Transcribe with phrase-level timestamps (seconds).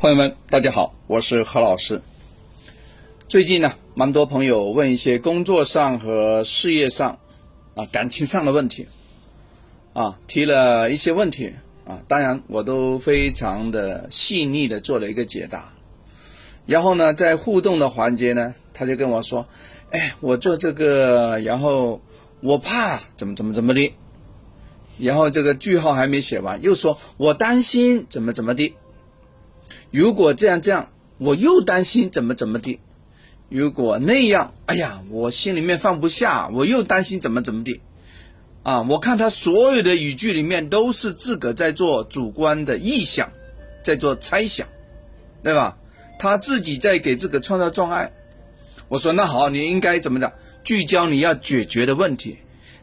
[0.00, 2.00] 朋友们，大家好，我是何老师。
[3.28, 7.18] 最近呢，蛮多朋友问一些工作上和事业上
[7.74, 8.88] 啊、感情上的问题
[9.92, 11.52] 啊，提了一些问题
[11.86, 15.74] 啊，当然我都非常的细腻的做了一个解答。
[16.64, 19.46] 然后呢，在互动的环节呢，他就跟我说
[19.92, 22.00] ：“哎，我做这个，然后
[22.40, 23.92] 我怕怎么怎么怎么的。”
[24.96, 28.74] 然后这个句号还没写完，又说我担心怎么怎么的。
[29.90, 32.78] 如果这样这样，我又担心怎么怎么的；
[33.48, 37.80] 如果那样，哎呀，我心里面放不下，我又担心怎么怎么的。
[38.62, 43.30] 啊，我看他所有的语句里面都是自个在做主观的臆想，
[43.82, 44.68] 在做猜想，
[45.42, 45.78] 对吧？
[46.18, 48.12] 他自己在给自个创造障碍。
[48.88, 50.32] 我说那好，你应该怎么着？
[50.62, 52.36] 聚焦你要解决的问题，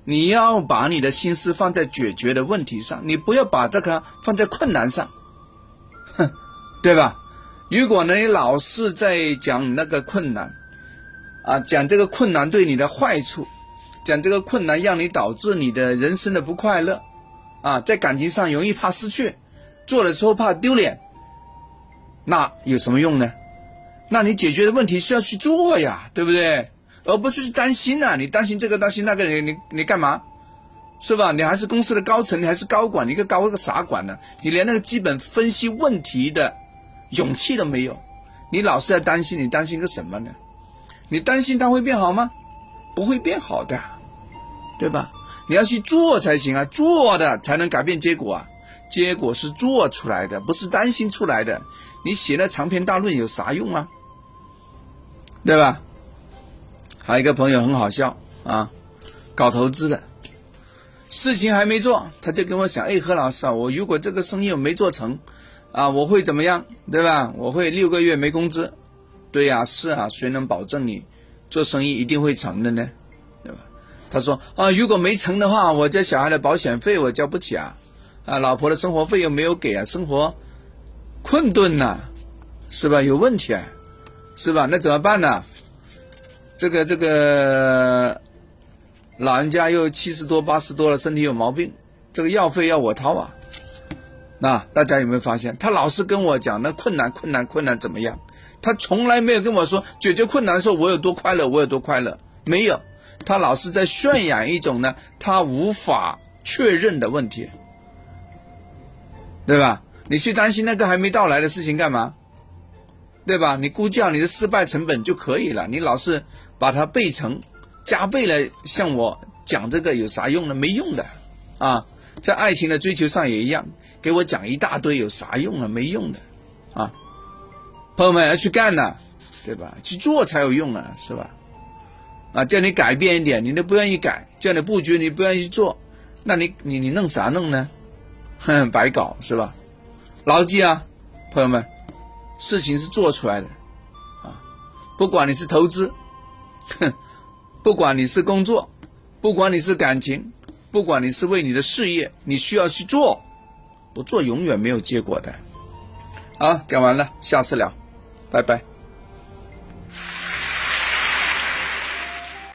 [0.04, 5.12] 你要把你的心思放在解决的问题上，你不要把这个放在困难上，
[6.88, 7.20] 对吧？
[7.70, 10.49] 如果呢，你老是在讲那个困难，
[11.43, 13.46] 啊，讲这个困难对你的坏处，
[14.05, 17.02] 讲这个困难让你导致你的人生的不快乐，
[17.62, 19.35] 啊，在感情上容易怕失去，
[19.85, 20.98] 做的时候怕丢脸，
[22.24, 23.34] 那有什么用呢？
[24.08, 26.71] 那你解决的问题是要去做呀，对不对？
[27.04, 30.21] 而不是去担心呐，你担心这个担心那个，你你你干嘛？
[31.02, 31.34] 是吧？
[31.34, 34.18] 你还是公司的高层，你还是高管，你个高个啥管呢？
[34.41, 36.55] 你连那个基本分析问题的。
[37.12, 37.98] 勇气都没有，
[38.52, 40.32] 你老是在担心，你担心个什么呢？
[41.10, 42.32] 你担心它会变好吗？
[42.96, 43.82] 不会变好的，
[44.80, 45.12] 对吧？
[45.48, 48.48] 你要去做才行啊，做的才能改变结果啊，
[48.90, 51.62] 结果是做出来的，不是担心出来的。
[52.04, 53.88] 你写那长篇大论有啥用啊？
[55.46, 55.82] 对吧？
[57.05, 58.70] 还有一个朋友很好笑啊，
[59.34, 60.04] 搞投资的，
[61.10, 65.18] 事情还没做，他就跟我讲：“哎，何老师啊，我如果这个生意我没做成。”
[65.72, 67.34] 啊，我会怎么样，对吧？
[67.38, 68.73] 我会六个月没工资，
[69.31, 71.03] 对呀，是啊，谁能保证你
[71.50, 72.90] 做生意一定会成的呢？
[73.44, 73.59] 对吧？
[74.09, 77.78] 他说啊，如果没成的话，我家小孩的保险费我交不起啊，
[78.25, 80.34] 啊，老婆的生活费又没有给啊，生活
[81.22, 81.97] 困顿呐，
[82.69, 83.02] 是吧？
[83.02, 83.63] 有问题啊，
[84.36, 84.66] 是吧？
[84.66, 85.44] 那怎么办呢？
[86.58, 88.19] 这个这个
[89.19, 91.72] 老人家又七十多八十多了，身体有毛病，
[92.13, 93.36] 这个药费要我掏啊。
[94.40, 98.20] 那大家有没有发现，他老是跟我讲那困难、困难、困难怎么样？
[98.62, 102.80] 他从来没有跟我说解决困难的时候我有多快乐，我有多快乐，没有。
[103.25, 107.50] 他老是在渲染一种呢，他无法确认的问题，
[109.46, 109.81] 对吧？
[110.08, 112.14] 你去担心那个还没到来的事情干嘛？
[113.25, 113.58] 对吧？
[113.58, 115.68] 你估计好你的失败成本就可以了。
[115.68, 116.24] 你老是
[116.59, 117.42] 把它倍成、
[117.84, 120.56] 加倍了向我讲这个有啥用呢？
[120.56, 121.06] 没用的
[121.58, 121.86] 啊！
[122.22, 123.68] 在爱情的追求上也一样。
[124.02, 125.68] 给我讲一大堆有啥用啊？
[125.68, 126.19] 没用的，
[126.74, 126.94] 啊，
[127.96, 128.96] 朋友们要去干呐，
[129.44, 129.75] 对吧？
[129.81, 131.30] 去做才有用啊，是吧？
[132.34, 135.78] 啊，叫你改变一点，你都不愿意改；叫你布局，你不愿意做，
[136.24, 137.69] 那你你你弄啥弄呢？
[138.40, 139.53] 哼，白搞是吧？
[140.25, 140.86] 牢记啊，
[141.31, 141.66] 朋友们，
[142.38, 143.47] 事情是做出来的，
[144.24, 144.40] 啊，
[144.97, 145.91] 不管你是投资，
[146.80, 146.94] 哼，
[147.63, 148.69] 不管你是工作，
[149.22, 150.31] 不管你是感情，
[150.69, 153.22] 不管你是为你的事业，你需要去做。
[153.97, 155.34] 不做永远没有结果的，
[156.38, 157.74] 好，讲完了，下次聊，
[158.30, 158.77] 拜拜。